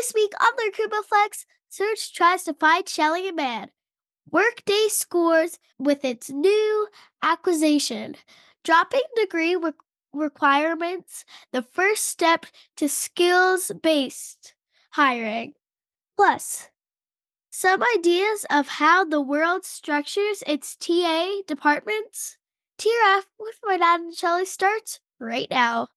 [0.00, 3.68] This week on the Flex, Serge tries to find Shelly and Man.
[4.30, 6.88] Workday scores with its new
[7.22, 8.16] acquisition,
[8.64, 9.72] dropping degree re-
[10.14, 12.46] requirements, the first step
[12.78, 14.54] to skills based
[14.92, 15.52] hiring.
[16.16, 16.70] Plus,
[17.50, 22.38] some ideas of how the world structures its TA departments.
[22.78, 25.88] TRF with my dad and Shelly starts right now.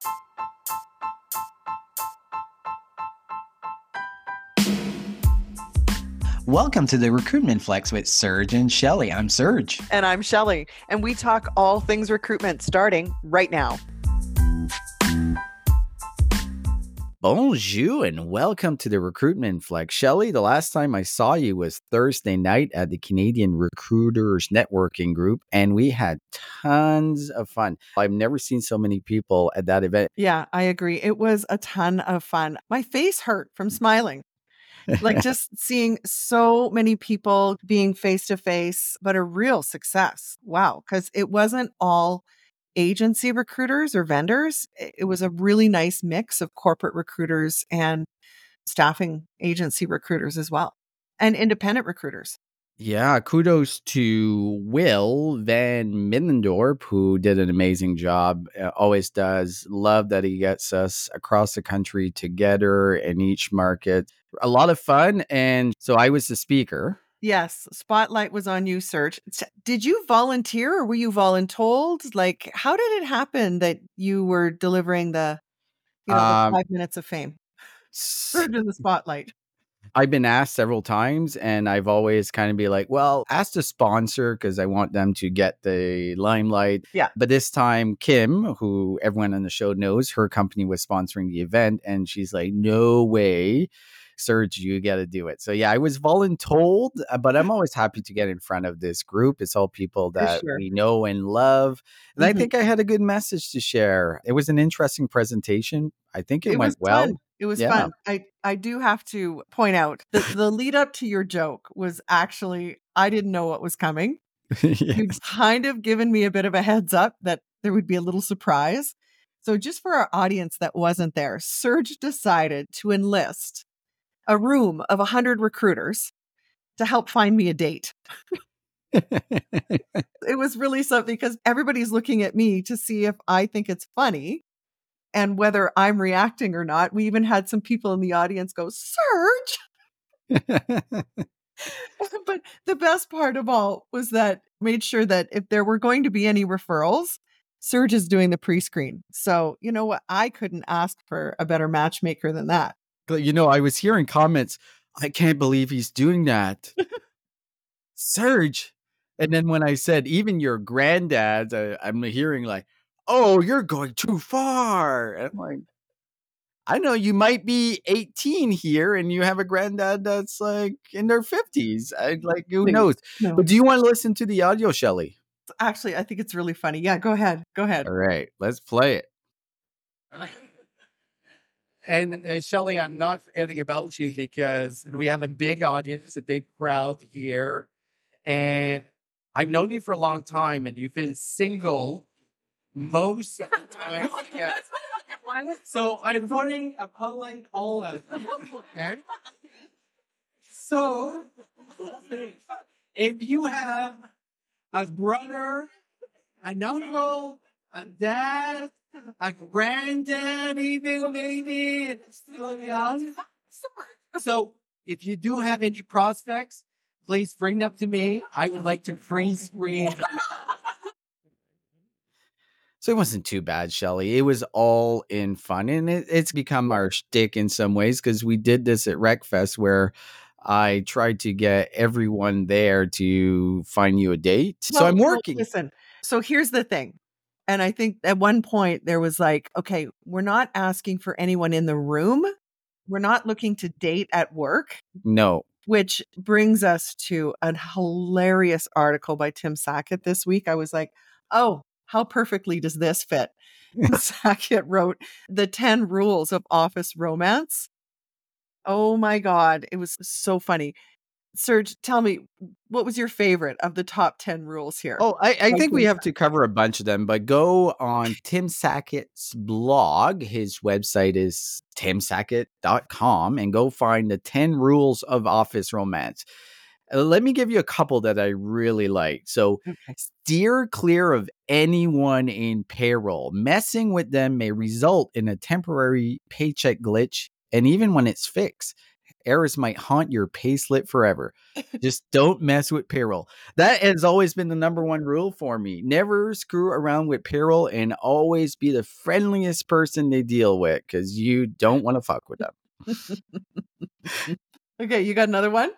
[6.47, 9.13] Welcome to the Recruitment Flex with Serge and Shelly.
[9.13, 9.79] I'm Serge.
[9.91, 10.67] And I'm Shelly.
[10.89, 13.79] And we talk all things recruitment starting right now.
[17.21, 19.95] Bonjour and welcome to the Recruitment Flex.
[19.95, 25.13] Shelly, the last time I saw you was Thursday night at the Canadian Recruiters Networking
[25.13, 27.77] Group, and we had tons of fun.
[27.95, 30.11] I've never seen so many people at that event.
[30.17, 30.99] Yeah, I agree.
[31.01, 32.57] It was a ton of fun.
[32.69, 34.23] My face hurt from smiling
[35.01, 40.37] like just seeing so many people being face to face, but a real success.
[40.43, 40.83] Wow.
[40.89, 42.23] Cause it wasn't all
[42.75, 44.67] agency recruiters or vendors.
[44.77, 48.05] It was a really nice mix of corporate recruiters and
[48.65, 50.73] staffing agency recruiters as well,
[51.19, 52.37] and independent recruiters.
[52.77, 59.67] Yeah, kudos to Will Van Middendorp, who did an amazing job, uh, always does.
[59.69, 64.11] Love that he gets us across the country together in each market.
[64.41, 65.23] A lot of fun.
[65.29, 66.99] And so I was the speaker.
[67.21, 69.21] Yes, spotlight was on you, Serge.
[69.63, 72.13] Did you volunteer or were you voluntold?
[72.15, 75.39] Like, how did it happen that you were delivering the,
[76.07, 77.37] you know, um, the five minutes of fame?
[77.91, 79.31] Serge in the spotlight.
[79.95, 83.61] I've been asked several times, and I've always kind of be like, well, ask the
[83.61, 86.85] sponsor because I want them to get the limelight.
[86.93, 87.09] Yeah.
[87.15, 91.41] But this time, Kim, who everyone on the show knows, her company was sponsoring the
[91.41, 93.69] event, and she's like, no way.
[94.23, 95.41] Serge, you got to do it.
[95.41, 98.79] So yeah, I was voluntold, uh, but I'm always happy to get in front of
[98.79, 99.41] this group.
[99.41, 100.57] It's all people that sure.
[100.57, 101.81] we know and love,
[102.15, 102.37] and mm-hmm.
[102.37, 104.21] I think I had a good message to share.
[104.25, 105.91] It was an interesting presentation.
[106.13, 107.05] I think it, it went well.
[107.05, 107.17] Fun.
[107.39, 107.71] It was yeah.
[107.71, 107.91] fun.
[108.07, 111.99] I I do have to point out that the lead up to your joke was
[112.07, 114.19] actually I didn't know what was coming.
[114.61, 114.81] yes.
[114.81, 117.95] You'd kind of given me a bit of a heads up that there would be
[117.95, 118.95] a little surprise.
[119.41, 123.65] So just for our audience that wasn't there, Serge decided to enlist
[124.27, 126.11] a room of 100 recruiters
[126.77, 127.93] to help find me a date.
[128.93, 133.87] it was really something because everybody's looking at me to see if I think it's
[133.95, 134.43] funny
[135.13, 136.93] and whether I'm reacting or not.
[136.93, 139.57] We even had some people in the audience go, Serge.
[142.25, 146.03] but the best part of all was that made sure that if there were going
[146.03, 147.19] to be any referrals,
[147.59, 149.03] Serge is doing the pre-screen.
[149.11, 150.03] So, you know what?
[150.09, 152.75] I couldn't ask for a better matchmaker than that.
[153.09, 154.57] You know, I was hearing comments,
[155.01, 156.73] I can't believe he's doing that.
[157.95, 158.73] Serge.
[159.19, 162.65] And then when I said, even your granddad, uh, I'm hearing like,
[163.07, 165.13] oh, you're going too far.
[165.13, 165.59] And I'm like,
[166.65, 171.07] I know you might be 18 here and you have a granddad that's like in
[171.07, 171.91] their 50s.
[171.97, 172.95] I like who knows.
[173.19, 173.35] No.
[173.35, 175.17] But do you want to listen to the audio, Shelly?
[175.59, 176.79] Actually, I think it's really funny.
[176.79, 177.43] Yeah, go ahead.
[177.53, 177.87] Go ahead.
[177.87, 179.05] All right, let's play it.
[181.85, 186.21] And uh, Shelly, I'm not forgetting about you because we have a big audience, a
[186.21, 187.67] big crowd here.
[188.25, 188.83] And
[189.35, 192.05] I've known you for a long time and you've been single
[192.73, 194.09] most of the time.
[194.33, 194.61] yes.
[195.63, 198.03] So I'm running a public all of
[198.75, 198.97] okay?
[200.51, 201.25] So
[202.93, 203.95] if you have
[204.73, 205.69] a brother,
[206.43, 207.39] an uncle,
[207.73, 208.69] a dad,
[209.19, 213.13] a granddad, even maybe, still young.
[214.19, 214.53] So
[214.85, 216.63] if you do have any prospects,
[217.05, 218.23] please bring them to me.
[218.35, 219.95] I would like to free screen
[222.83, 224.17] so it wasn't too bad, Shelly.
[224.17, 225.69] It was all in fun.
[225.69, 229.57] And it, it's become our shtick in some ways because we did this at RecFest
[229.57, 229.93] where
[230.43, 234.57] I tried to get everyone there to find you a date.
[234.73, 235.37] Well, so I'm working.
[235.37, 236.99] Listen, so here's the thing.
[237.47, 241.53] And I think at one point there was like, okay, we're not asking for anyone
[241.53, 242.25] in the room.
[242.87, 244.77] We're not looking to date at work.
[245.03, 245.43] No.
[245.65, 250.47] Which brings us to a hilarious article by Tim Sackett this week.
[250.47, 250.91] I was like,
[251.31, 253.29] oh, how perfectly does this fit?
[253.97, 254.97] Sackett wrote
[255.29, 257.69] the 10 rules of office romance.
[258.65, 259.65] Oh my God.
[259.71, 260.73] It was so funny.
[261.35, 262.19] Serge, tell me,
[262.69, 264.97] what was your favorite of the top 10 rules here?
[264.99, 268.15] Oh, I, I think we have to cover a bunch of them, but go on
[268.23, 270.21] Tim Sackett's blog.
[270.21, 276.23] His website is timsackett.com and go find the 10 rules of office romance.
[276.93, 279.23] Uh, Let me give you a couple that I really like.
[279.25, 279.95] So, Okay.
[279.97, 283.31] steer clear of anyone in payroll.
[283.31, 288.75] Messing with them may result in a temporary paycheck glitch, and even when it's fixed,
[289.25, 291.33] errors might haunt your payslip forever.
[291.81, 293.27] Just don't mess with payroll.
[293.55, 295.81] That has always been the number one rule for me.
[295.83, 301.17] Never screw around with payroll and always be the friendliest person they deal with because
[301.17, 302.39] you don't want to fuck with
[302.87, 304.37] them.
[304.81, 305.71] Okay, you got another one?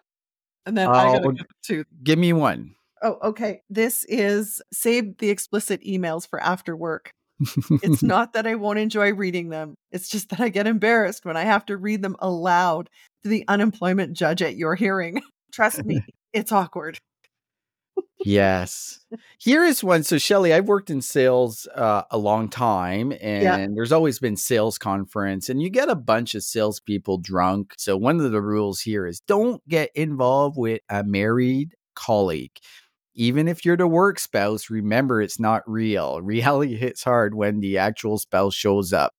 [0.66, 1.86] And then I got to two.
[2.04, 2.76] Give me one.
[3.04, 3.62] Oh, okay.
[3.70, 7.14] This is save the explicit emails for after work.
[7.40, 9.76] It's not that I won't enjoy reading them.
[9.92, 12.90] It's just that I get embarrassed when I have to read them aloud
[13.24, 15.22] to the unemployment judge at your hearing.
[15.52, 16.04] Trust me,
[16.34, 16.98] it's awkward.
[18.26, 19.00] yes.
[19.38, 20.04] Here is one.
[20.04, 24.78] So, Shelly, I've worked in sales uh, a long time, and there's always been sales
[24.78, 27.74] conference, and you get a bunch of salespeople drunk.
[27.78, 32.58] So, one of the rules here is don't get involved with a married colleague.
[33.16, 36.22] Even if you're the work spouse, remember it's not real.
[36.22, 39.14] Reality hits hard when the actual spouse shows up.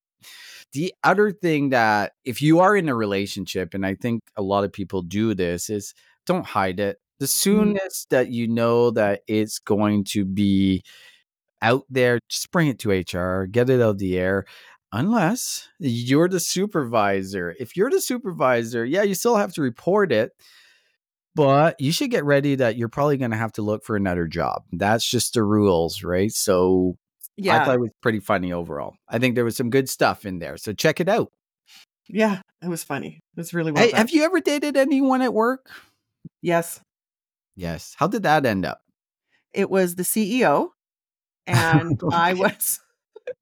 [0.73, 4.63] The other thing that, if you are in a relationship, and I think a lot
[4.63, 5.93] of people do this, is
[6.25, 6.97] don't hide it.
[7.19, 7.29] The mm-hmm.
[7.29, 10.83] soonest that you know that it's going to be
[11.61, 14.45] out there, just bring it to HR, get it out of the air.
[14.93, 17.55] Unless you're the supervisor.
[17.59, 20.31] If you're the supervisor, yeah, you still have to report it,
[21.37, 24.25] but you should get ready that you're probably going to have to look for another
[24.25, 24.63] job.
[24.71, 26.31] That's just the rules, right?
[26.31, 26.95] So
[27.37, 27.61] yeah.
[27.61, 28.95] I thought it was pretty funny overall.
[29.07, 30.57] I think there was some good stuff in there.
[30.57, 31.31] So check it out.
[32.09, 32.41] Yeah.
[32.63, 33.19] It was funny.
[33.35, 35.69] It was really well Hey, have you ever dated anyone at work?
[36.41, 36.81] yes.
[37.55, 37.95] Yes.
[37.99, 38.81] How did that end up?
[39.53, 40.69] It was the CEO,
[41.45, 42.79] and I was,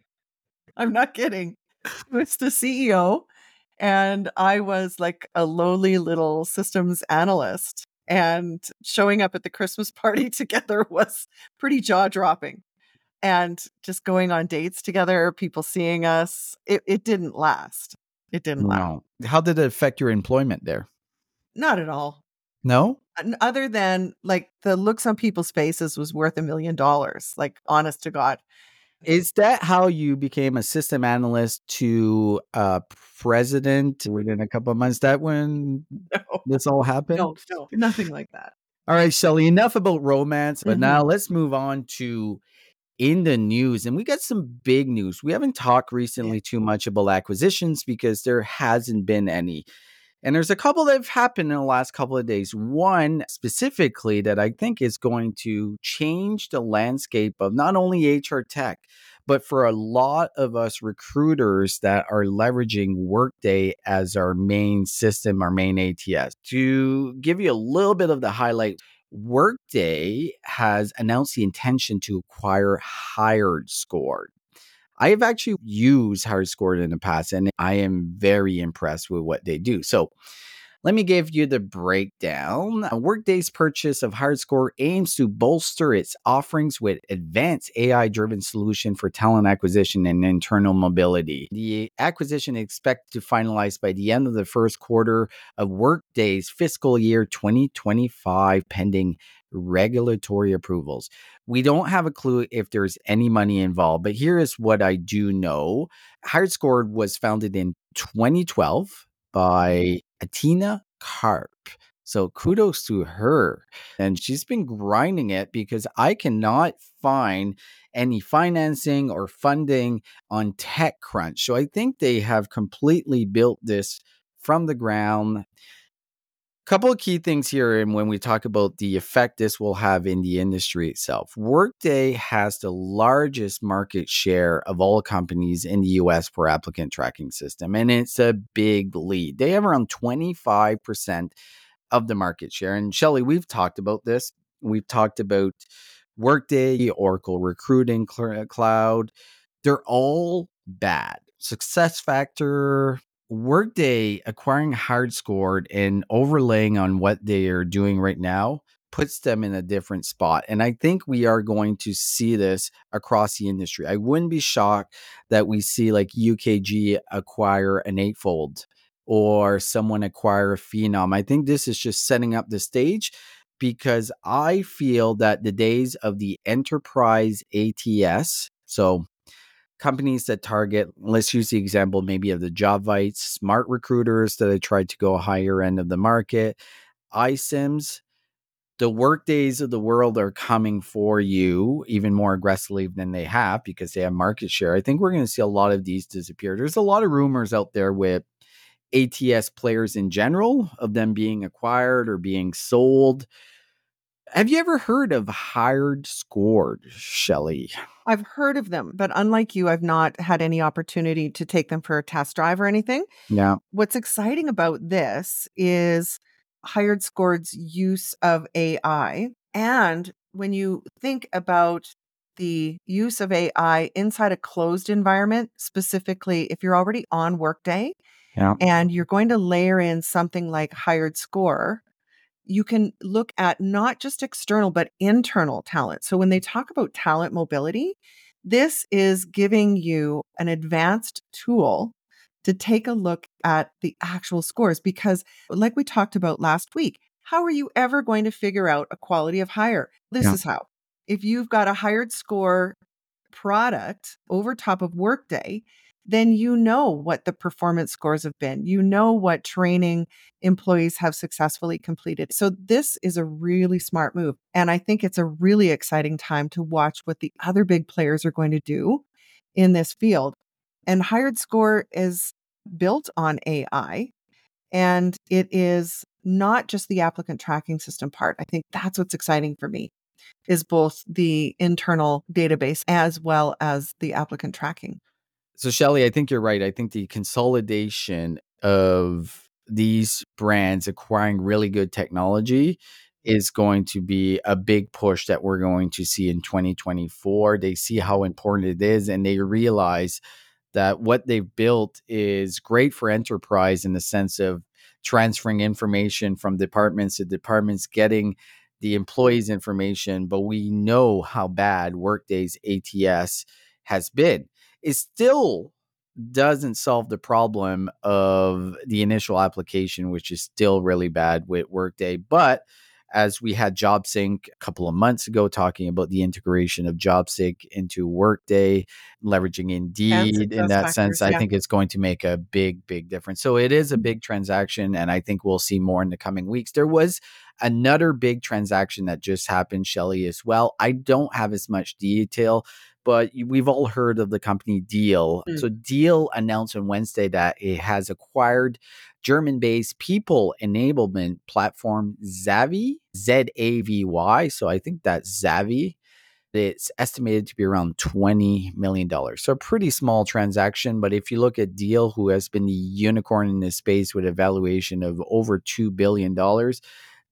[0.77, 1.55] I'm not kidding.
[1.85, 3.23] It was the CEO,
[3.79, 7.85] and I was like a lowly little systems analyst.
[8.07, 11.27] And showing up at the Christmas party together was
[11.57, 12.63] pretty jaw dropping.
[13.23, 17.95] And just going on dates together, people seeing us, it, it didn't last.
[18.31, 19.01] It didn't last.
[19.25, 20.89] How did it affect your employment there?
[21.55, 22.23] Not at all.
[22.63, 22.99] No?
[23.39, 28.03] Other than like the looks on people's faces was worth a million dollars, like honest
[28.03, 28.39] to God.
[29.05, 32.81] Is that how you became a system analyst to uh
[33.19, 34.99] president within a couple of months?
[34.99, 37.17] That when No, this all happened?
[37.19, 38.53] no, no, nothing like that.
[38.87, 40.81] All right, Shelly, enough about romance, but Mhm.
[40.81, 42.39] now let's move on to
[42.97, 43.85] in the news.
[43.85, 45.23] And we got some big news.
[45.23, 49.65] We haven't talked recently too much about acquisitions because there hasn't been any.
[50.25, 52.55] And there's a couple that have happened in the last couple of days.
[52.55, 58.39] One specifically that I think is going to change the landscape of not only HR
[58.39, 58.79] tech,
[59.27, 65.43] but for a lot of us recruiters that are leveraging Workday as our main system,
[65.43, 66.33] our main ATS.
[66.45, 68.79] To give you a little bit of the highlight,
[69.11, 72.81] Workday has announced the intention to acquire
[73.15, 74.25] HiredScore.
[74.97, 79.45] I have actually used HiredScore in the past, and I am very impressed with what
[79.45, 79.83] they do.
[79.83, 80.11] So,
[80.85, 82.87] let me give you the breakdown.
[82.91, 89.47] Workday's purchase of HiredScore aims to bolster its offerings with advanced AI-driven solution for talent
[89.47, 91.47] acquisition and internal mobility.
[91.49, 95.27] The acquisition is expected to finalize by the end of the first quarter
[95.57, 99.17] of Workday's fiscal year 2025, pending
[99.51, 101.09] regulatory approvals.
[101.47, 104.97] We don't have a clue if there's any money involved, but here is what I
[104.97, 105.87] do know.
[106.27, 111.51] HiredScore was founded in 2012 by Athena Karp.
[112.03, 113.65] So kudos to her.
[113.97, 117.57] And she's been grinding it because I cannot find
[117.95, 121.39] any financing or funding on TechCrunch.
[121.39, 123.99] So I think they have completely built this
[124.39, 125.45] from the ground.
[126.65, 130.07] Couple of key things here, and when we talk about the effect this will have
[130.07, 135.89] in the industry itself, Workday has the largest market share of all companies in the
[135.89, 139.37] US for applicant tracking system, and it's a big lead.
[139.37, 141.33] They have around 25%
[141.91, 142.73] of the market share.
[142.73, 144.31] And Shelly, we've talked about this.
[144.59, 145.53] We've talked about
[146.17, 149.11] Workday, Oracle Recruiting Cloud.
[149.63, 151.19] They're all bad.
[151.37, 158.61] Success Factor, Workday acquiring hard HiredScore and overlaying on what they are doing right now
[158.91, 160.45] puts them in a different spot.
[160.47, 163.87] And I think we are going to see this across the industry.
[163.87, 164.95] I wouldn't be shocked
[165.29, 168.67] that we see like UKG acquire an eightfold
[169.05, 171.13] or someone acquire a phenom.
[171.13, 173.11] I think this is just setting up the stage
[173.59, 179.07] because I feel that the days of the enterprise ATS, so
[179.79, 184.89] companies that target, let's use the example maybe of the Jobvites, SmartRecruiters that I tried
[184.89, 186.57] to go higher end of the market,
[187.13, 188.01] iCIMS.
[188.79, 193.63] the Workdays of the world are coming for you even more aggressively than they have
[193.63, 194.75] because they have market share.
[194.75, 196.57] I think we're going to see a lot of these disappear.
[196.57, 198.23] There's a lot of rumors out there with
[198.93, 203.27] ATS players in general of them being acquired or being sold.
[204.35, 207.71] Have you ever heard of HiredScore, Shelly?
[208.05, 211.81] I've heard of them, but unlike you, I've not had any opportunity to take them
[211.81, 213.05] for a test drive or anything.
[213.29, 213.55] Yeah.
[213.71, 216.19] What's exciting about this is
[216.67, 219.29] HiredScore's use of AI.
[219.53, 221.85] And when you think about
[222.35, 227.93] the use of AI inside a closed environment, specifically if you're already on Workday
[228.35, 228.55] Yeah.
[228.59, 231.77] and you're going to layer in something like HiredScore,
[232.45, 236.03] you can look at not just external, but internal talent.
[236.03, 237.95] So when they talk about talent mobility,
[238.43, 241.93] this is giving you an advanced tool
[242.43, 246.99] to take a look at the actual scores because, like we talked about last week,
[247.23, 249.89] how are you ever going to figure out a quality of hire?
[250.11, 250.33] This Yeah.
[250.33, 250.67] is how.
[251.07, 252.73] If you've got a HiredScore
[253.31, 255.63] product over top of Workday,
[256.05, 258.65] then you know what the performance scores have been.
[258.65, 260.07] You know what training
[260.41, 262.33] employees have successfully completed.
[262.33, 264.35] So, this is a really smart move.
[264.53, 268.25] And I think it's a really exciting time to watch what the other big players
[268.25, 269.03] are going to do
[269.55, 270.35] in this field.
[270.87, 272.33] And HiredScore is
[272.77, 274.09] built on AI
[274.71, 278.35] and it is not just the applicant tracking system part.
[278.39, 279.91] I think that's what's exciting for me
[280.47, 284.99] is both the internal database as well as the applicant tracking.
[285.55, 286.61] So, Shelly, I think you're right.
[286.61, 292.79] I think the consolidation of these brands acquiring really good technology
[293.23, 297.57] is going to be a big push that we're going to see in 2024.
[297.57, 300.21] They see how important it is and they realize
[300.73, 304.61] that what they've built is great for enterprise in the sense of
[305.03, 308.35] transferring information from departments to departments, getting
[308.81, 310.27] the employees' information.
[310.27, 313.45] But we know how bad Workday's ATS
[313.83, 314.47] has been.
[314.85, 315.73] It still
[316.31, 322.15] doesn't solve the problem of the initial application, which is still really bad with Workday.
[322.17, 322.61] But
[323.13, 327.65] as we had JobSync a couple of months ago, talking about the integration of JobSync
[327.71, 328.85] into Workday,
[329.23, 333.09] leveraging Indeed in that sense, factors, I think it's going to make a big, big
[333.09, 333.41] difference.
[333.41, 334.01] So it is a mm-hmm.
[334.01, 336.73] big transaction, and I think we'll see more in the coming weeks.
[336.73, 337.21] There was
[337.61, 340.75] another big transaction that just happened, Shelly, as well.
[340.79, 342.65] I don't have as much detail,
[343.05, 345.43] but we've all heard of the company Deel.
[345.47, 345.59] Mm.
[345.59, 348.77] So Deel announced on Wednesday that it has acquired
[349.21, 354.47] German-based people enablement platform Zavvy, Z A V Y.
[354.49, 355.95] So I think that's Zavvy.
[356.53, 359.09] It's estimated to be around $20 million.
[359.35, 361.01] So a pretty small transaction.
[361.01, 364.25] But if you look at Deel, who has been the unicorn in this space with
[364.25, 366.33] a valuation of over $2 billion,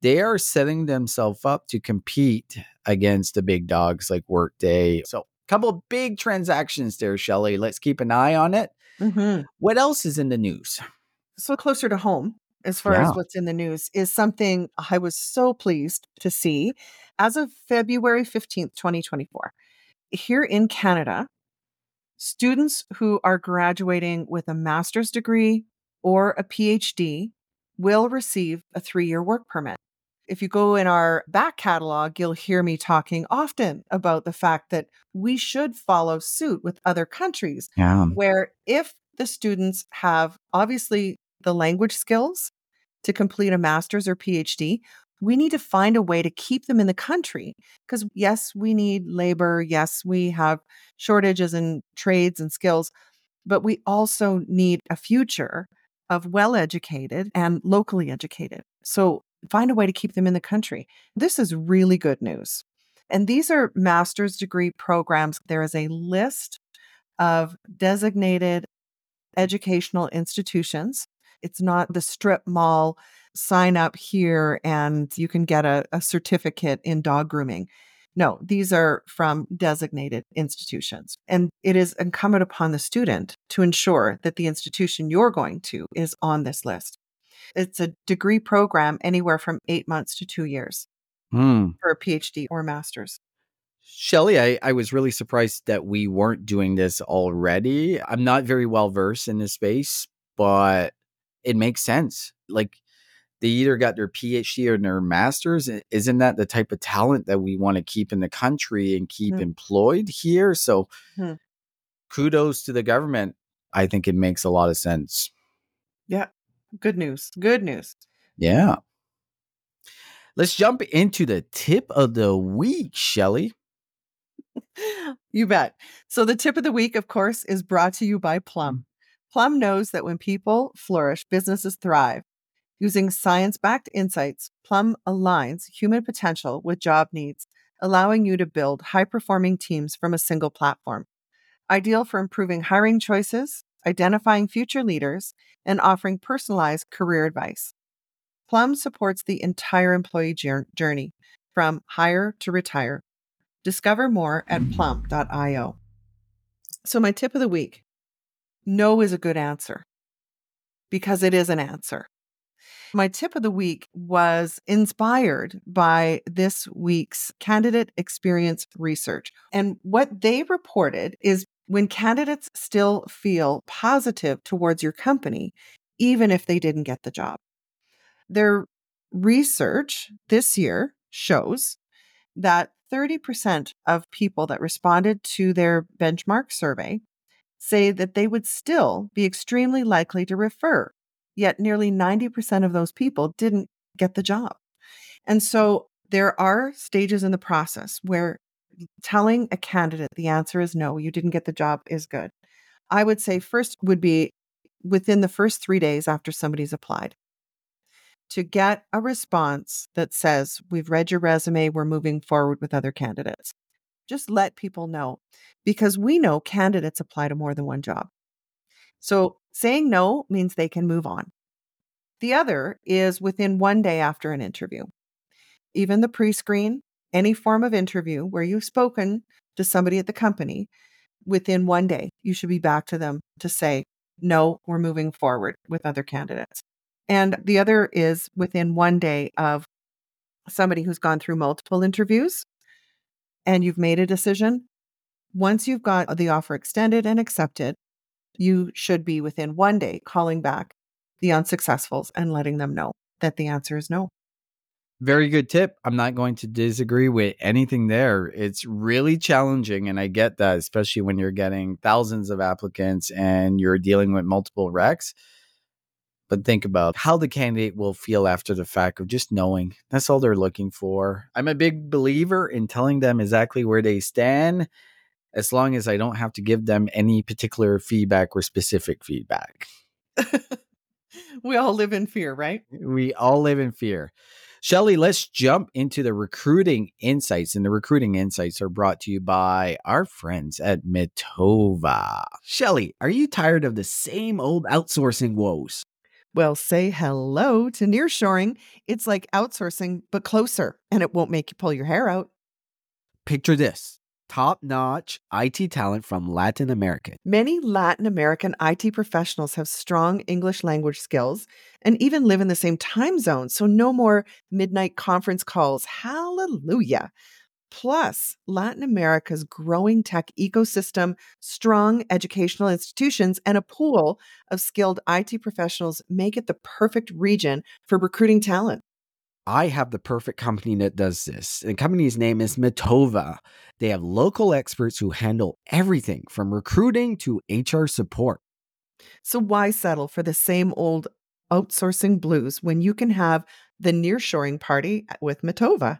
[0.02, 5.04] they are setting themselves up to compete against the big dogs like Workday.
[5.06, 7.58] So couple of big transactions there, Shelly.
[7.58, 8.72] Let's keep an eye on it.
[9.00, 9.46] Mhm.
[9.60, 10.80] What else is in the news?
[11.38, 13.10] So, closer to home, as far Yeah.
[13.10, 16.74] as what's in the news, is something I was so pleased to see.
[17.20, 19.54] As of February 15th, 2024,
[20.12, 21.28] here in Canada,
[22.18, 25.66] students who are graduating with a master's degree
[26.04, 27.32] or a PhD
[27.78, 29.78] will receive a three year work permit.
[30.28, 34.70] If you go in our back catalog, you'll hear me talking often about the fact
[34.70, 38.06] that we should follow suit with other countries Yeah.
[38.06, 42.52] where if the students have obviously the language skills
[43.04, 44.80] to complete a master's or PhD,
[45.22, 47.54] we need to find a way to keep them in the country.
[47.86, 49.62] Because, yes, we need labor.
[49.62, 50.60] Yes, we have
[50.98, 52.92] shortages in trades and skills,
[53.46, 55.68] but we also need a future
[56.10, 58.64] of well educated and locally educated.
[58.84, 60.88] So, find a way to keep them in the country.
[61.16, 62.64] This is really good news.
[63.10, 65.40] And these are master's degree programs.
[65.48, 66.60] There is a list
[67.20, 68.66] of designated
[69.38, 71.08] educational institutions.
[71.42, 72.98] It's not the strip mall,
[73.36, 77.68] sign up here and you can get a, a certificate in dog grooming.
[78.16, 81.18] No, these are from designated institutions.
[81.28, 85.88] And it is incumbent upon the student to ensure that the institution you're going to
[85.96, 87.00] is on this list.
[87.56, 90.88] It's a degree program anywhere from eight months to two years
[91.32, 91.70] Hmm.
[91.82, 93.20] for a PhD or master's.
[93.82, 98.02] Shelly, I, I was really surprised that we weren't doing this already.
[98.02, 100.08] I'm not very well versed in this space,
[100.38, 100.94] but
[101.44, 102.32] it makes sense.
[102.48, 102.78] Like
[103.42, 105.70] they either got their PhD or their master's.
[105.92, 109.10] Isn't that the type of talent that we want to keep in the country and
[109.10, 109.42] keep Hmm.
[109.42, 110.56] employed here?
[110.56, 111.34] So Hmm.
[112.10, 113.36] kudos to the government.
[113.74, 115.30] I think it makes a lot of sense.
[116.08, 116.28] Yeah.
[116.80, 117.32] Good news.
[117.40, 117.96] Good news.
[118.38, 118.78] Yeah.
[120.36, 123.54] Let's jump into the tip of the week, Shelly.
[125.32, 125.74] You bet.
[126.08, 128.78] So, the tip of the week, of course, is brought to you by Plum.
[128.78, 128.84] Mm.
[129.32, 132.22] Plum knows that when people flourish, businesses thrive.
[132.80, 137.48] Using science backed insights, Plum aligns human potential with job needs,
[137.82, 141.08] allowing you to build high performing teams from a single platform.
[141.70, 145.34] Ideal for improving hiring choices, identifying future leaders,
[145.66, 147.74] and offering personalized career advice.
[148.50, 151.14] Plum supports the entire employee journey
[151.54, 153.04] from hire to retire.
[153.64, 155.78] Discover more at plum.io.
[156.86, 157.84] So, my tip of the week
[158.66, 159.84] no is a good answer
[160.90, 162.08] because it is an answer.
[162.94, 169.34] My tip of the week was inspired by this week's candidate experience research.
[169.52, 175.54] And what they reported is when candidates still feel positive towards your company,
[175.98, 177.40] even if they didn't get the job.
[178.30, 178.66] Their
[179.12, 181.78] research this year shows
[182.36, 187.02] that 30% of people that responded to their benchmark survey
[187.58, 190.92] say that they would still be extremely likely to refer,
[191.36, 194.58] yet nearly 90% of those people didn't get the job.
[195.26, 198.40] And so there are stages in the process where
[199.02, 202.32] telling a candidate the answer is no, you didn't get the job is good.
[202.90, 204.32] I would say first would be
[204.84, 207.16] within the first three days after somebody's applied
[208.34, 212.92] to get a response that says, We've read your resume, we're moving forward with other
[212.92, 213.54] candidates.
[214.10, 215.20] Just let people know
[215.64, 218.08] because we know candidates apply to more than one job.
[219.00, 221.32] So saying no means they can move on.
[222.22, 224.86] The other is within one day after an interview.
[225.74, 226.82] Even the pre screen,
[227.14, 229.24] any form of interview where you've spoken
[229.56, 230.68] to somebody at the company,
[231.26, 233.84] within one day, you should be back to them to say,
[234.20, 236.62] no, we're moving forward with other candidates.
[237.10, 239.66] And the other is within one day of
[240.50, 242.44] somebody who's gone through multiple interviews
[243.46, 244.68] and you've made a decision.
[245.34, 247.76] Once you've got the offer extended and accepted,
[248.38, 250.74] you should be within one day calling back
[251.22, 254.10] the unsuccessfuls and letting them know that the answer is no.
[255.04, 255.78] Very good tip.
[255.84, 258.28] I'm not going to disagree with anything there.
[258.28, 263.60] It's really challenging, and I get that, especially when you're getting thousands of applicants and
[263.60, 265.14] you're dealing with multiple recs.
[266.30, 270.10] But think about how the candidate will feel after the fact of just knowing that's
[270.10, 271.26] all they're looking for.
[271.36, 274.70] I'm a big believer in telling them exactly where they stand,
[275.34, 279.68] as long as I don't have to give them any particular feedback or specific feedback.
[281.44, 282.62] we all live in fear, right?
[282.72, 284.14] We all live in fear.
[284.66, 287.54] Shelly, let's jump into the recruiting insights.
[287.54, 292.24] And the recruiting insights are brought to you by our friends at Mitova.
[292.44, 295.84] Shelly, are you tired of the same old outsourcing woes?
[296.34, 298.56] Well, say hello to nearshoring.
[298.88, 302.30] It's like outsourcing, but closer, and it won't make you pull your hair out.
[303.26, 307.16] Picture this top notch IT talent from Latin America.
[307.26, 311.48] Many Latin American IT professionals have strong English language skills
[311.82, 315.86] and even live in the same time zone, so no more midnight conference calls.
[315.86, 317.12] Hallelujah.
[317.72, 324.20] Plus, Latin America's growing tech ecosystem, strong educational institutions, and a pool
[324.52, 328.84] of skilled IT professionals make it the perfect region for recruiting talent.
[329.46, 331.60] I have the perfect company that does this.
[331.60, 333.38] The company's name is Mitova.
[333.80, 338.40] They have local experts who handle everything from recruiting to HR support.
[339.22, 341.08] So, why settle for the same old
[341.52, 343.46] outsourcing blues when you can have
[343.80, 346.00] the nearshoring party uh, with Mitova?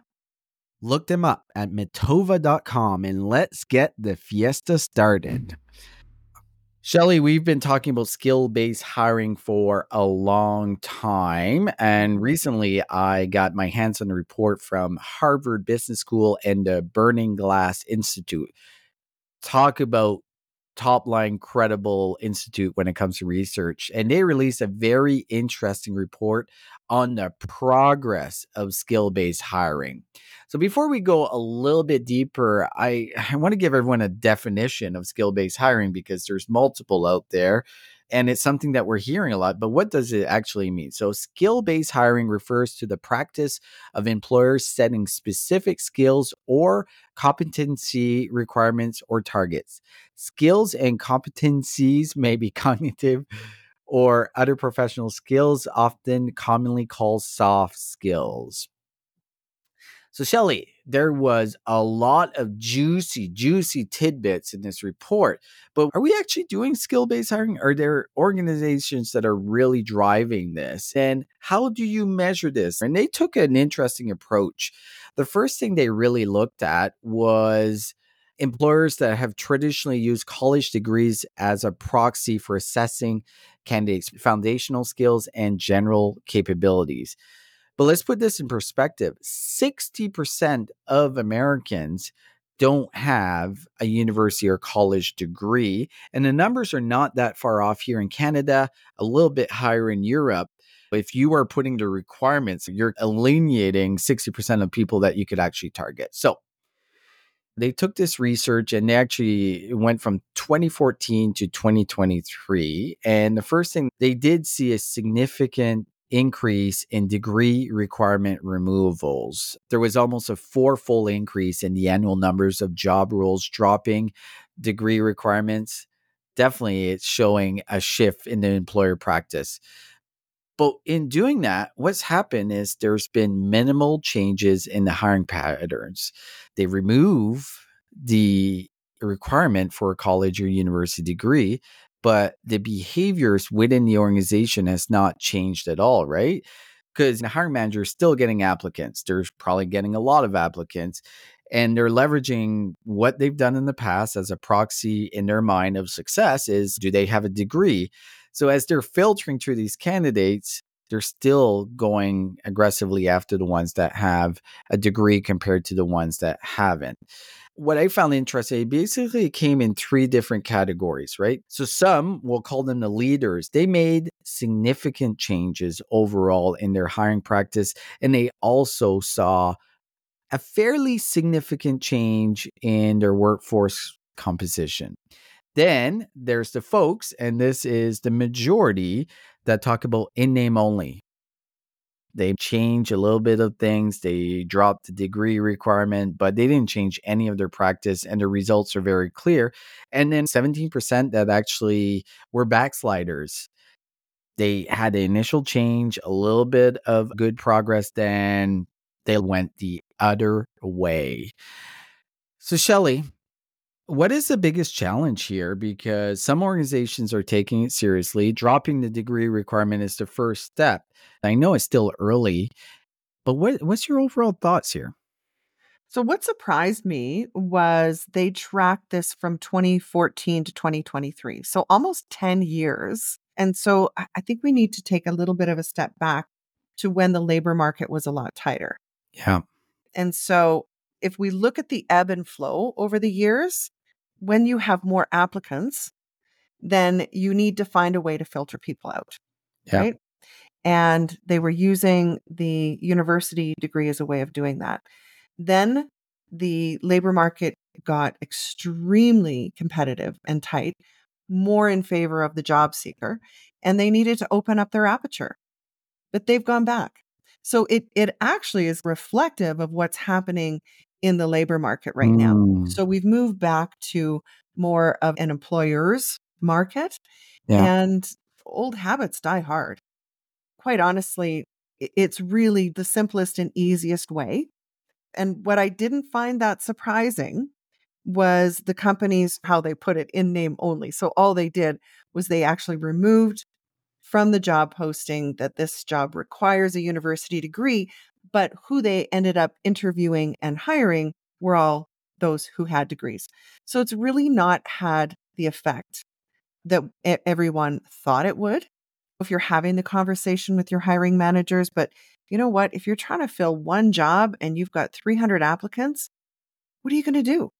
[0.80, 5.56] Look them up at mitova.com and let's get the fiesta started.
[6.86, 11.70] Shelly, we've been talking about skill based hiring for a long time.
[11.78, 12.22] And mm-hmm.
[12.22, 17.36] recently I got my hands on a report from Harvard Business School and the Burning
[17.36, 18.50] Glass Institute.
[19.40, 20.18] Talk about
[20.76, 23.90] top line credible institute when it comes to research.
[23.94, 26.48] And they released a very interesting report
[26.90, 30.02] on the progress of skill based hiring.
[30.48, 34.08] So before we go a little bit deeper, I, I want to give everyone a
[34.08, 37.64] definition of skill based hiring because there's multiple out there
[38.14, 39.58] and it's something that we're hearing a lot.
[39.58, 40.92] But what does it actually mean?
[40.92, 43.58] So, skill based hiring refers to the practice
[43.92, 49.82] of employers setting specific skills or competency requirements or targets.
[50.14, 53.26] Skills and competencies may be cognitive
[53.84, 58.68] or other professional skills, often commonly called soft skills.
[60.14, 65.40] So, Shelly, there was a lot of juicy, juicy tidbits in this report.
[65.74, 67.58] But are we actually doing skill based hiring?
[67.60, 70.92] Are there organizations that are really driving this?
[70.94, 72.80] And how do you measure this?
[72.80, 74.72] And they took an interesting approach.
[75.16, 77.92] The first thing they really looked at was
[78.38, 83.24] employers that have traditionally used college degrees as a proxy for assessing
[83.64, 87.16] candidates' foundational skills and general capabilities.
[87.76, 92.12] But let's put this in perspective 60% of Americans
[92.58, 95.88] don't have a university or college degree.
[96.12, 99.90] And the numbers are not that far off here in Canada, a little bit higher
[99.90, 100.50] in Europe.
[100.92, 105.70] If you are putting the requirements, you're alienating 60% of people that you could actually
[105.70, 106.14] target.
[106.14, 106.38] So
[107.56, 112.98] they took this research and they actually went from 2014 to 2023.
[113.04, 119.56] And the first thing they did see a significant increase in degree requirement removals.
[119.70, 124.12] There was almost a fourfold increase in the annual numbers of job roles dropping
[124.60, 125.86] degree requirements.
[126.36, 129.60] Definitely, it's showing a shift in the employer practice.
[130.56, 136.12] But in doing that, what's happened is there's been minimal changes in the hiring patterns.
[136.56, 137.50] They remove
[137.92, 138.68] the
[139.00, 141.60] requirement for a college or university degree,
[142.04, 146.44] but the behaviors within the organization has not changed at all, right?
[146.92, 149.02] Because the hiring manager is still getting applicants.
[149.02, 151.00] They're probably getting a lot of applicants,
[151.50, 155.78] and they're leveraging what they've done in the past as a proxy in their mind
[155.78, 157.90] of success is do they have a degree?
[158.32, 163.94] So as they're filtering through these candidates, they're still going aggressively after the ones that
[163.94, 166.98] have a degree compared to the ones that haven't
[167.56, 171.42] what I found interesting, basically came in three different categories, right?
[171.48, 177.20] So some, we'll call them the leaders, they made significant changes overall in their hiring
[177.20, 177.74] practice.
[178.00, 179.54] And they also saw
[180.32, 184.96] a fairly significant change in their workforce composition.
[185.54, 189.08] Then there's the folks, and this is the majority
[189.44, 191.00] that talk about in name only.
[192.16, 194.00] They changed a little bit of things.
[194.00, 198.28] They dropped the degree requirement, but they didn't change any of their practice, and the
[198.28, 199.52] results are very clear.
[199.90, 203.48] And then 17% that actually were backsliders.
[204.36, 208.66] They had the initial change, a little bit of good progress, then
[209.06, 211.32] they went the other way.
[212.38, 213.04] So, Shelly,
[213.86, 215.54] what is the biggest challenge here?
[215.54, 218.32] Because some organizations are taking it seriously.
[218.32, 220.84] Dropping the degree requirement is the first step.
[221.22, 222.50] I know it's still early,
[223.24, 224.94] but what, what's your overall thoughts here?
[225.88, 231.42] So, what surprised me was they tracked this from 2014 to 2023.
[231.42, 233.18] So, almost 10 years.
[233.36, 236.26] And so, I think we need to take a little bit of a step back
[236.78, 238.80] to when the labor market was a lot tighter.
[239.12, 239.42] Yeah.
[239.94, 240.66] And so,
[241.00, 243.70] if we look at the ebb and flow over the years,
[244.24, 245.92] when you have more applicants,
[246.60, 249.18] then you need to find a way to filter people out.
[249.66, 249.78] Yeah.
[249.78, 249.96] Right.
[250.64, 254.80] And they were using the university degree as a way of doing that.
[255.38, 255.88] Then
[256.32, 260.74] the labor market got extremely competitive and tight,
[261.28, 263.18] more in favor of the job seeker,
[263.62, 265.36] and they needed to open up their aperture.
[266.12, 267.00] But they've gone back.
[267.42, 270.60] So it it actually is reflective of what's happening
[271.04, 272.16] in the labor market right mm.
[272.16, 272.64] now.
[272.66, 274.22] So we've moved back to
[274.56, 276.98] more of an employer's market
[277.46, 277.62] yeah.
[277.62, 278.08] and
[278.46, 279.82] old habits die hard.
[280.58, 281.46] Quite honestly,
[281.78, 284.48] it's really the simplest and easiest way.
[285.12, 287.50] And what I didn't find that surprising
[288.06, 290.90] was the companies, how they put it in name only.
[290.90, 291.76] So all they did
[292.14, 293.44] was they actually removed
[294.00, 297.90] from the job posting that this job requires a university degree,
[298.34, 303.28] but who they ended up interviewing and hiring were all those who had degrees.
[303.64, 306.04] So it's really not had the effect
[306.64, 306.82] that
[307.24, 308.66] everyone thought it would.
[309.20, 311.92] If you're having the conversation with your hiring managers, but
[312.28, 312.74] you know what?
[312.74, 316.10] If you're trying to fill one job and you've got 300 applicants,
[316.82, 317.44] what are you going to do?
[317.44, 317.50] Mm.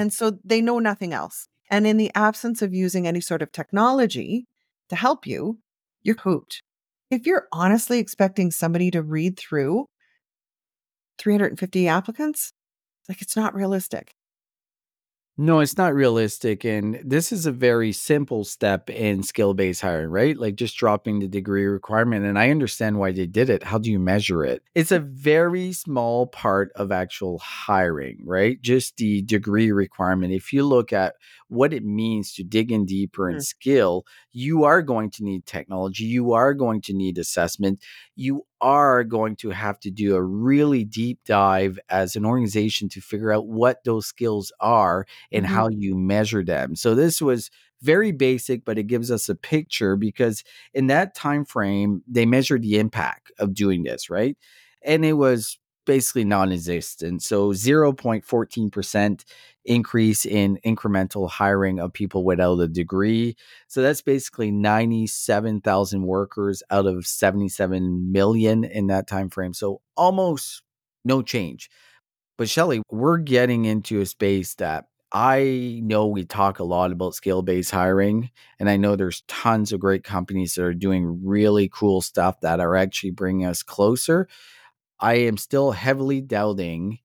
[0.00, 1.46] And so they know nothing else.
[1.70, 4.46] And in the absence of using any sort of technology
[4.88, 5.58] to help you,
[6.02, 6.60] you're hooped.
[7.08, 9.86] If you're honestly expecting somebody to read through
[11.18, 12.52] 350 applicants,
[13.08, 14.14] like it's not realistic.
[15.40, 16.64] No, it's not realistic.
[16.64, 20.36] And this is a very simple step in skill based hiring, right?
[20.36, 22.26] Like just dropping the degree requirement.
[22.26, 23.62] And I understand why they did it.
[23.62, 24.64] How do you measure it?
[24.74, 28.60] It's a very small part of actual hiring, right?
[28.60, 30.32] Just the degree requirement.
[30.32, 31.14] If you look at
[31.48, 33.42] what it means to dig in deeper and Mm.
[33.42, 36.04] skill, you are going to need technology.
[36.04, 37.82] You are going to need assessment.
[38.16, 43.00] You are going to have to do a really deep dive as an organization to
[43.00, 45.48] figure out what those skills are and Mhm.
[45.48, 46.76] how you measure them.
[46.76, 50.42] So this was very basic, but it gives us a picture because
[50.74, 54.36] in that time frame, they measured the impact of doing this, right?
[54.82, 57.22] And it was basically non-existent.
[57.22, 59.24] So 0.14%
[59.64, 63.36] increase in incremental hiring of people without a degree.
[63.68, 69.54] So that's basically 97,000 workers out of 77 million in that time frame.
[69.54, 70.62] So almost
[71.06, 71.70] no change.
[72.36, 77.14] But Shelly, we're getting into a space that I know we talk a lot about
[77.14, 81.70] skill based hiring, and I know there's tons of great companies that are doing really
[81.72, 84.28] cool stuff that are actually bringing us closer.
[85.00, 86.98] I am still heavily doubting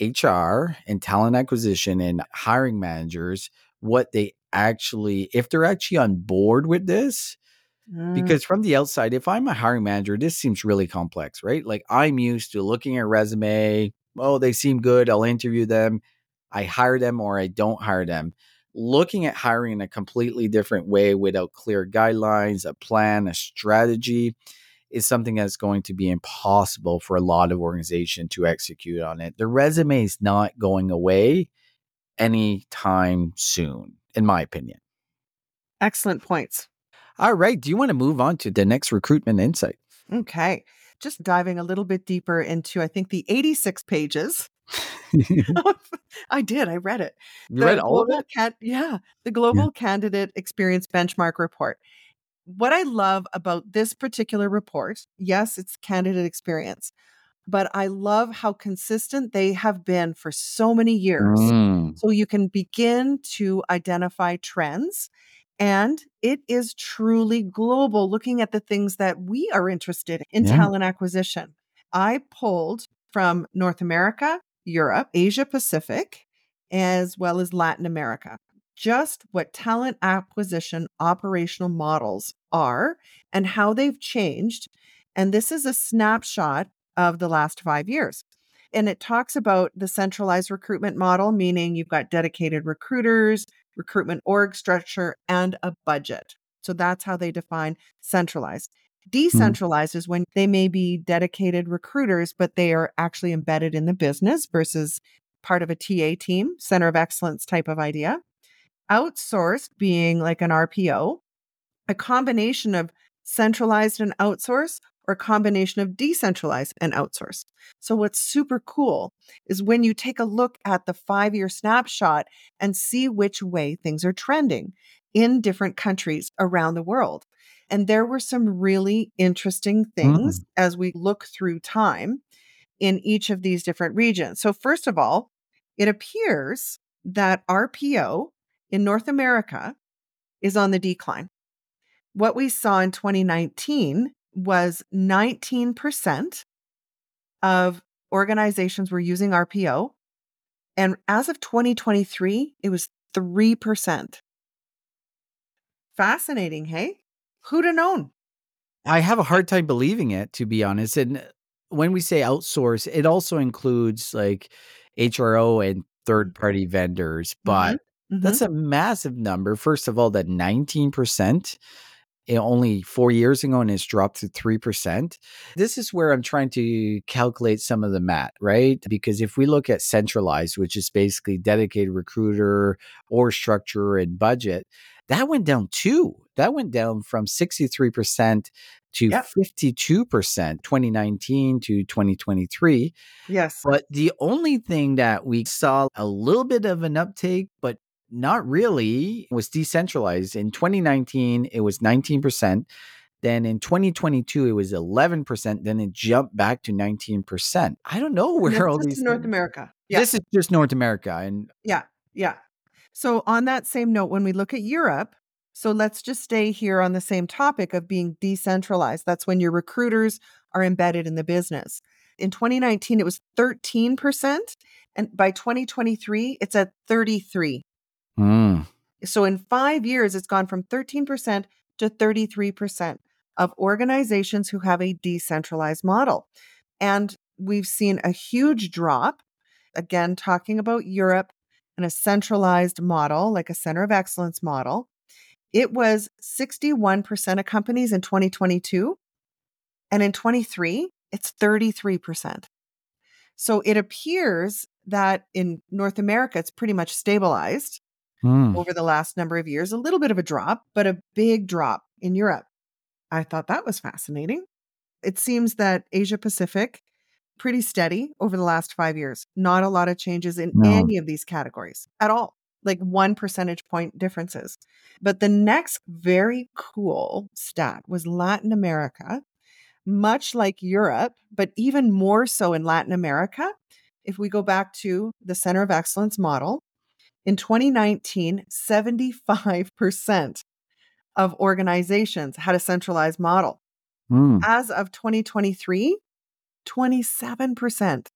[0.00, 6.66] HR and talent acquisition and hiring managers what they actually, if they're actually on board
[6.66, 7.36] with this.
[7.92, 8.14] Mm.
[8.14, 11.64] Because from the outside, if I'm a hiring manager, this seems really complex, right?
[11.64, 13.92] Like I'm used to looking at resume.
[14.18, 15.10] Oh, they seem good.
[15.10, 16.00] I'll interview them.
[16.52, 18.34] I hire them or I don't hire them.
[18.74, 24.36] Looking at hiring in a completely different way without clear guidelines, a plan, a strategy
[24.90, 29.20] is something that's going to be impossible for a lot of organization to execute on
[29.20, 29.36] it.
[29.38, 31.48] The resume is not going away
[32.18, 34.80] anytime soon, in my opinion.
[35.80, 36.68] Excellent points.
[37.18, 37.60] All right.
[37.60, 39.78] Do you want to move on to the next recruitment insight?
[40.12, 40.64] Okay.
[41.00, 44.50] Just diving a little bit deeper into, I think, the 86 pages.
[46.30, 46.68] I did.
[46.68, 47.14] I read it.
[47.48, 48.26] You read all of it?
[48.32, 51.78] Can- yeah, the Global Candidate Experience Benchmark Report.
[52.44, 56.92] What I love about this particular report, yes, it's candidate experience,
[57.46, 61.52] but I love how consistent they have been for so many years.
[61.52, 61.94] Mm.
[61.94, 65.10] So you can begin to identify trends.
[65.58, 70.56] And it is truly global, looking at the things that we are interested in Yeah.
[70.56, 71.54] talent acquisition.
[71.92, 76.26] I pulled from North America, Europe, Asia Pacific,
[76.72, 78.38] as well as Latin America,
[78.80, 82.96] just what talent acquisition operational models are
[83.30, 84.68] and how they've changed.
[85.14, 88.24] And this is a snapshot of the last five years.
[88.72, 93.44] And it talks about the centralized recruitment model, meaning you've got dedicated recruiters,
[93.76, 96.36] recruitment org structure, and a budget.
[96.62, 98.70] So that's how they define centralized.
[98.70, 99.10] Mm-hmm.
[99.10, 103.92] Decentralized is when they may be dedicated recruiters, but they are actually embedded in the
[103.92, 105.02] business versus
[105.42, 108.20] part of a TA team, center of excellence type of idea.
[108.90, 111.18] Outsourced being like an RPO,
[111.88, 112.90] a combination of
[113.22, 117.46] centralized and outsourced, or a combination of decentralized and outsourced.
[117.78, 119.12] So, what's super cool
[119.46, 122.26] is when you take a look at the five year snapshot
[122.58, 124.72] and see which way things are trending
[125.14, 127.26] in different countries around the world.
[127.68, 130.44] And there were some really interesting things mm.
[130.56, 132.22] as we look through time
[132.80, 134.40] in each of these different regions.
[134.40, 135.30] So, first of all,
[135.76, 138.28] it appears that RPO
[138.70, 139.74] in North America
[140.40, 141.28] is on the decline.
[142.12, 146.44] What we saw in 2019 was 19%
[147.42, 149.90] of organizations were using RPO.
[150.76, 154.20] And as of 2023, it was 3%.
[155.96, 156.98] Fascinating, hey?
[157.46, 158.10] Who'd have known?
[158.86, 160.96] I have a hard time believing it, to be honest.
[160.96, 161.26] And
[161.68, 164.50] when we say outsource, it also includes like
[164.98, 166.40] HRO and third mm-hmm.
[166.40, 167.76] party vendors, but mm-hmm.
[168.12, 168.22] Mhm.
[168.22, 169.56] that's a massive number.
[169.56, 171.58] First of all, that 19%
[172.28, 175.18] eh, only four years ago and it's dropped to 3%.
[175.56, 178.82] This is where I'm trying to calculate some of the math, right?
[178.88, 184.66] Because if we look at centralized, which is basically dedicated recruiter or structure and budget,
[185.08, 186.14] that went down too.
[186.36, 188.50] That went down from 63%
[188.94, 189.26] to Yep.
[189.36, 192.92] 52% 2019 to 2023.
[193.28, 193.70] yes.
[193.70, 197.78] But the only thing that we saw a little bit of an uptake, but
[198.10, 200.36] not really, It was decentralized.
[200.36, 202.64] In 2019, it was 19%.
[203.22, 205.64] Then in 2022, it was 11%.
[205.64, 207.76] Then it jumped back to 19%.
[207.84, 209.72] I don't know where all these North things- America.
[209.90, 209.98] Yeah.
[209.98, 211.12] This is just North America.
[211.16, 211.82] And Yeah.
[212.14, 212.36] Yeah.
[212.92, 215.16] So, on that same note, when we look at Europe,
[215.52, 219.04] so let's just stay here on the same topic of being decentralized.
[219.04, 220.20] That's when your recruiters
[220.54, 221.82] are embedded in the business.
[222.18, 224.38] In 2019, it was 13%.
[224.94, 227.62] And by 2023, it's at 33.
[228.20, 228.66] Mm,
[229.04, 231.46] So, in five years, it's gone from 13%
[231.78, 232.98] to 33%
[233.36, 236.28] of organizations who have a decentralized model.
[236.80, 239.22] And we've seen a huge drop,
[239.74, 241.32] again, talking about Europe
[241.76, 244.88] and a centralized model, like a center of excellence model,
[245.52, 248.98] it was 61% of companies in 2022.
[249.90, 252.44] And in 23, it's 33%.
[253.34, 257.80] So it appears that in North America, it's pretty much stabilized
[258.22, 258.54] Hmm.
[258.56, 259.72] over the last number of years.
[259.72, 262.44] A little bit of a drop, but a big drop in Europe.
[263.10, 264.44] I thought that was fascinating.
[265.02, 266.82] It seems that Asia Pacific
[267.38, 269.26] pretty steady over the last 5 years.
[269.36, 270.70] Not a lot of changes in No.
[270.70, 272.36] any of these categories at all.
[272.62, 274.58] Like 1 percentage point differences.
[275.00, 279.22] But the next very cool stat was Latin America,
[279.86, 283.52] much like Europe, but even more so in Latin America.
[284.04, 286.62] If we go back to the Center of Excellence model,
[287.26, 290.44] in 2019, 75%
[291.16, 293.60] of organizations had a centralized model.
[294.08, 294.38] Hmm.
[294.42, 295.98] As of 2023,
[296.66, 298.06] 27%.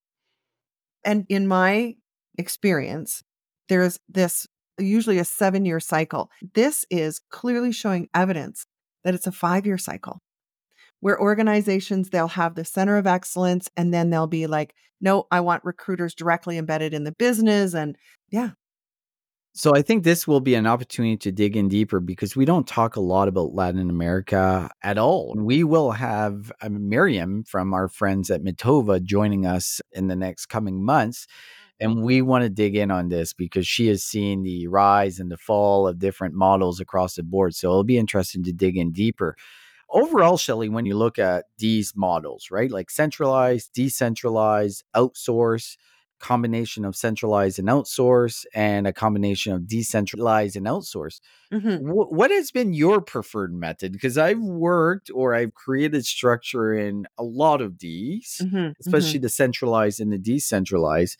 [1.04, 1.94] And in my
[2.38, 3.22] experience,
[3.68, 4.46] there's this
[4.78, 6.30] usually a seven year cycle.
[6.54, 8.66] This is clearly showing evidence
[9.04, 10.20] that it's a five year cycle
[11.00, 15.38] where organizations they'll have the center of excellence and then they'll be like no i
[15.38, 17.96] want recruiters directly embedded in the business and
[18.30, 18.50] yeah
[19.56, 22.66] So I think this will be an opportunity to dig in deeper because we don't
[22.66, 25.32] talk a lot about Latin America at all.
[25.36, 30.84] We will have Miriam from our friends at Mitova joining us in the next coming
[30.84, 31.28] months.
[31.78, 35.30] And we want to dig in on this because she has seen the rise and
[35.30, 37.54] the fall of different models across the board.
[37.54, 39.36] So it'll be interesting to dig in deeper.
[39.88, 45.76] Overall, Shelly, when you look at these models, right, like centralized, decentralized, outsource,
[46.30, 51.20] combination of centralized and outsource, and a combination of decentralized and outsource,
[51.78, 53.92] wh- what has been your preferred method?
[53.92, 59.28] Because I've worked or I've created structure in a lot of these, Mhm, especially the
[59.30, 61.18] centralized and the decentralized.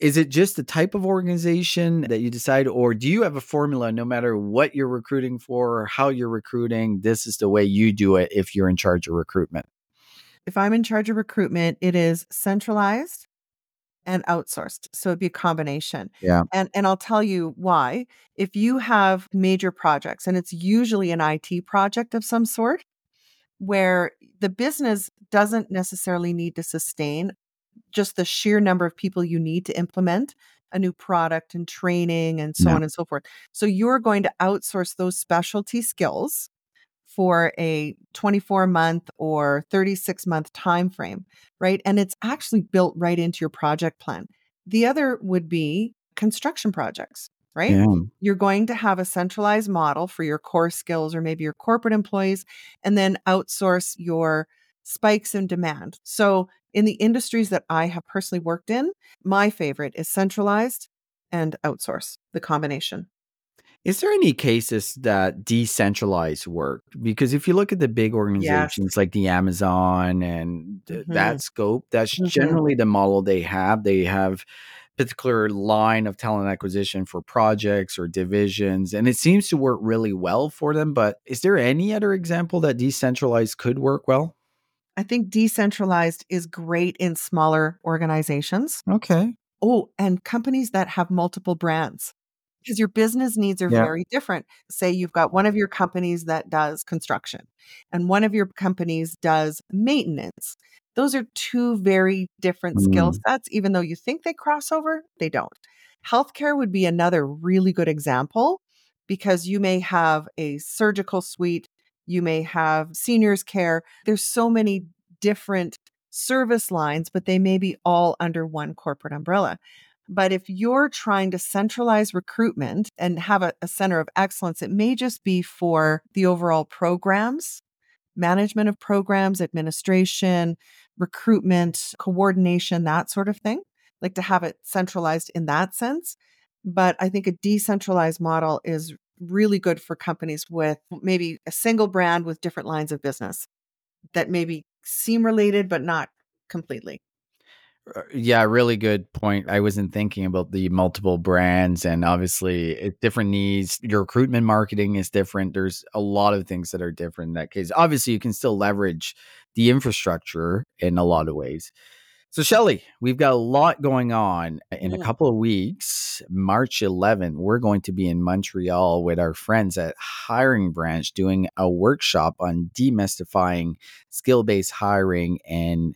[0.00, 3.40] Is it just the type of organization that you decide, or do you have a
[3.40, 7.00] formula no matter what you're recruiting for or how you're recruiting?
[7.00, 9.66] This is the way you do it if you're in charge of recruitment.
[10.46, 13.26] if i'm in charge of recruitment it is centralized
[14.06, 16.42] and outsourced so it'd be a combination Yeah.
[16.52, 21.20] and and i'll tell you why if you have major projects and it's usually an
[21.20, 22.84] it project of some sort
[23.58, 27.32] where the business doesn't necessarily need to sustain
[27.92, 30.34] just the sheer number of people you need to implement
[30.72, 32.74] a new product and training and so Yeah.
[32.76, 33.22] on and so forth.
[33.52, 36.50] So you're going to outsource those specialty skills
[37.14, 41.24] for a 24 month or 36 month time frame,
[41.60, 41.80] right?
[41.84, 44.26] And it's actually built right into your project plan.
[44.66, 47.70] The other would be construction projects, right?
[47.72, 47.86] Yeah.
[48.20, 51.94] you're going to have a centralized model for your core skills or maybe your corporate
[51.94, 52.44] employees
[52.82, 54.48] and then outsource your
[54.82, 55.98] spikes in demand.
[56.02, 58.90] So, in the industries that I have personally worked in,
[59.22, 60.88] my favorite is centralized
[61.30, 63.06] and outsource, the combination.
[63.84, 66.84] Is there any cases that decentralized work?
[67.02, 71.04] Because if you look at the big organizations like the Amazon and Mhm.
[71.12, 72.24] that scope, that's Mhm.
[72.24, 73.84] generally the model they have.
[73.84, 74.44] They have
[74.96, 80.12] particular line of talent acquisition for projects or divisions, and it seems to work really
[80.14, 80.94] well for them.
[80.94, 84.34] But is there any other example that decentralized could work well?
[84.96, 88.82] I think decentralized is great in smaller organizations.
[88.88, 89.34] Okay.
[89.62, 92.14] Oh, and companies that have multiple brands.
[92.64, 93.78] Because your business needs are Yeah.
[93.78, 94.46] very different.
[94.70, 97.42] Say you've got one of your companies that does construction
[97.92, 100.56] and one of your companies does maintenance.
[100.96, 103.18] Those are two very different skill Mm.
[103.26, 103.48] sets.
[103.50, 105.52] Even though you think they cross over, they don't.
[106.06, 108.60] Healthcare would be another really good example
[109.06, 111.68] because you may have a surgical suite,
[112.06, 113.82] you may have seniors care.
[114.04, 114.86] There's so many
[115.20, 115.78] different
[116.10, 119.58] service lines, but they may be all under one corporate umbrella.
[120.08, 124.70] But if you're trying to centralize recruitment and have a, a center of excellence, it
[124.70, 127.62] may just be for the overall programs,
[128.14, 130.56] management of programs, administration,
[130.98, 133.62] recruitment, coordination, that sort of thing,
[134.02, 136.16] like to have it centralized in that sense.
[136.64, 141.86] But I think a decentralized model is really good for companies with maybe a single
[141.86, 143.46] brand with different lines of business
[144.12, 146.10] that maybe seem related, but not
[146.48, 147.00] completely.
[147.94, 149.48] Uh, Yeah, really good point.
[149.50, 153.78] I wasn't thinking about the multiple brands and obviously it different needs.
[153.82, 155.52] Your recruitment marketing is different.
[155.52, 157.70] There's a lot of things that are different in that case.
[157.74, 159.14] Obviously, you can still leverage
[159.54, 161.72] the infrastructure in a lot of ways.
[162.30, 164.58] So, Shelly, we've got a lot going on.
[164.72, 169.34] In a couple of weeks, March 11, we're going to be in Montreal with our
[169.34, 173.74] friends at Hiring Branch doing a workshop on demystifying
[174.10, 175.94] skill based hiring and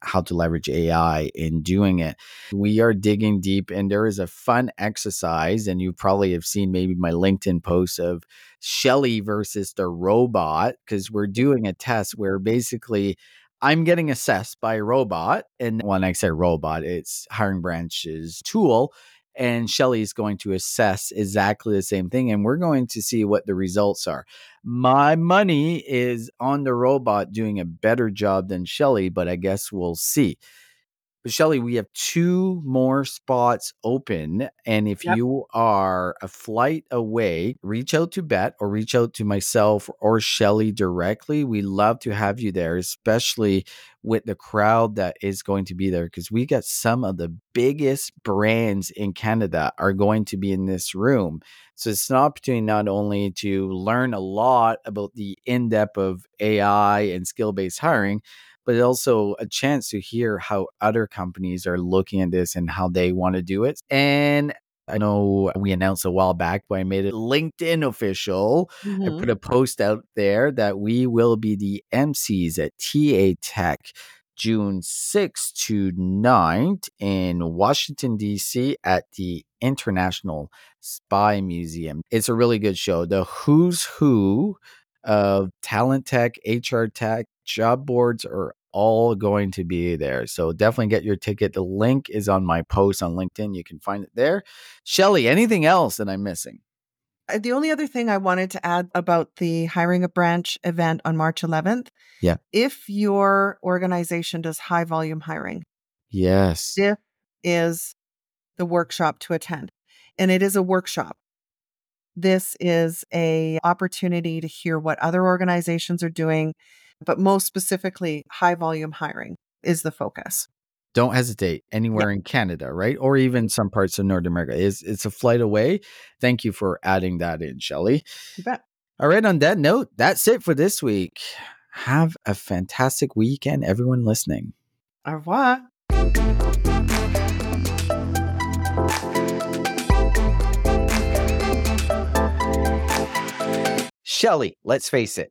[0.00, 2.16] how to leverage AI in doing it.
[2.52, 5.66] We are digging deep, and there is a fun exercise.
[5.66, 8.24] And you probably have seen maybe my LinkedIn post of
[8.60, 13.16] Shelly versus the robot, because we're doing a test where basically
[13.60, 15.44] I'm getting assessed by a robot.
[15.58, 18.92] And when I say robot, it's Hiring Branch's tool
[19.38, 23.24] and Shelly is going to assess exactly the same thing, and we're going to see
[23.24, 24.26] what the results are.
[24.64, 29.70] My money is on the robot doing a better job than Shelly, but I guess
[29.70, 30.38] we'll see.
[31.28, 34.48] But Shelly, we have two more spots open.
[34.64, 35.16] And if Yep.
[35.16, 40.20] you are a flight away, reach out to Bet or reach out to myself or
[40.20, 41.44] Shelly directly.
[41.44, 43.66] We love to have you there, especially
[44.02, 47.34] with the crowd that is going to be there because we got some of the
[47.52, 51.40] biggest brands in Canada are going to be in this room.
[51.74, 56.24] So it's an opportunity not only to learn a lot about the in depth of
[56.40, 58.22] AI and skill based hiring,
[58.68, 62.86] but also a chance to hear how other companies are looking at this and how
[62.86, 63.80] they want to do it.
[63.88, 64.52] And
[64.86, 68.70] I know we announced a while back, but I made it LinkedIn official.
[68.82, 69.20] I Mhm.
[69.20, 73.80] put a post out there that we will be the MCs at TA Tech
[74.36, 78.76] June 6th to 9th in Washington, D.C.
[78.84, 82.02] at the International Spy Museum.
[82.10, 83.06] It's a really good show.
[83.06, 84.58] The who's who
[85.04, 90.26] of talent tech, HR tech, job boards are all going to be there.
[90.26, 91.52] So definitely get your ticket.
[91.52, 93.54] The link is on my post on LinkedIn.
[93.54, 94.42] You can find it there.
[94.84, 96.60] Shelly, anything else that I'm missing?
[97.28, 101.00] Uh, The only other thing I wanted to add about the hiring a branch event
[101.04, 101.88] on March 11th.
[102.20, 102.36] Yeah.
[102.52, 105.64] If your organization does high volume hiring,
[106.10, 106.74] Yes.
[106.76, 106.96] this
[107.44, 107.94] is
[108.56, 109.70] the workshop to attend.
[110.18, 111.16] And it is a workshop.
[112.16, 116.54] This is a opportunity to hear what other organizations are doing,
[117.04, 120.48] but most specifically, high volume hiring is the focus.
[120.94, 122.96] Don't hesitate anywhere in Canada, right?
[122.98, 124.58] Or even some parts of North America.
[124.58, 125.80] It's, it's a flight away.
[126.20, 128.02] Thank you for adding that in, Shelly.
[128.36, 128.62] You bet.
[128.98, 131.20] All right, on that note, that's it for this week.
[131.72, 134.54] Have a fantastic weekend, everyone listening.
[135.06, 135.62] Au revoir.
[144.02, 145.30] Shelly, let's face it,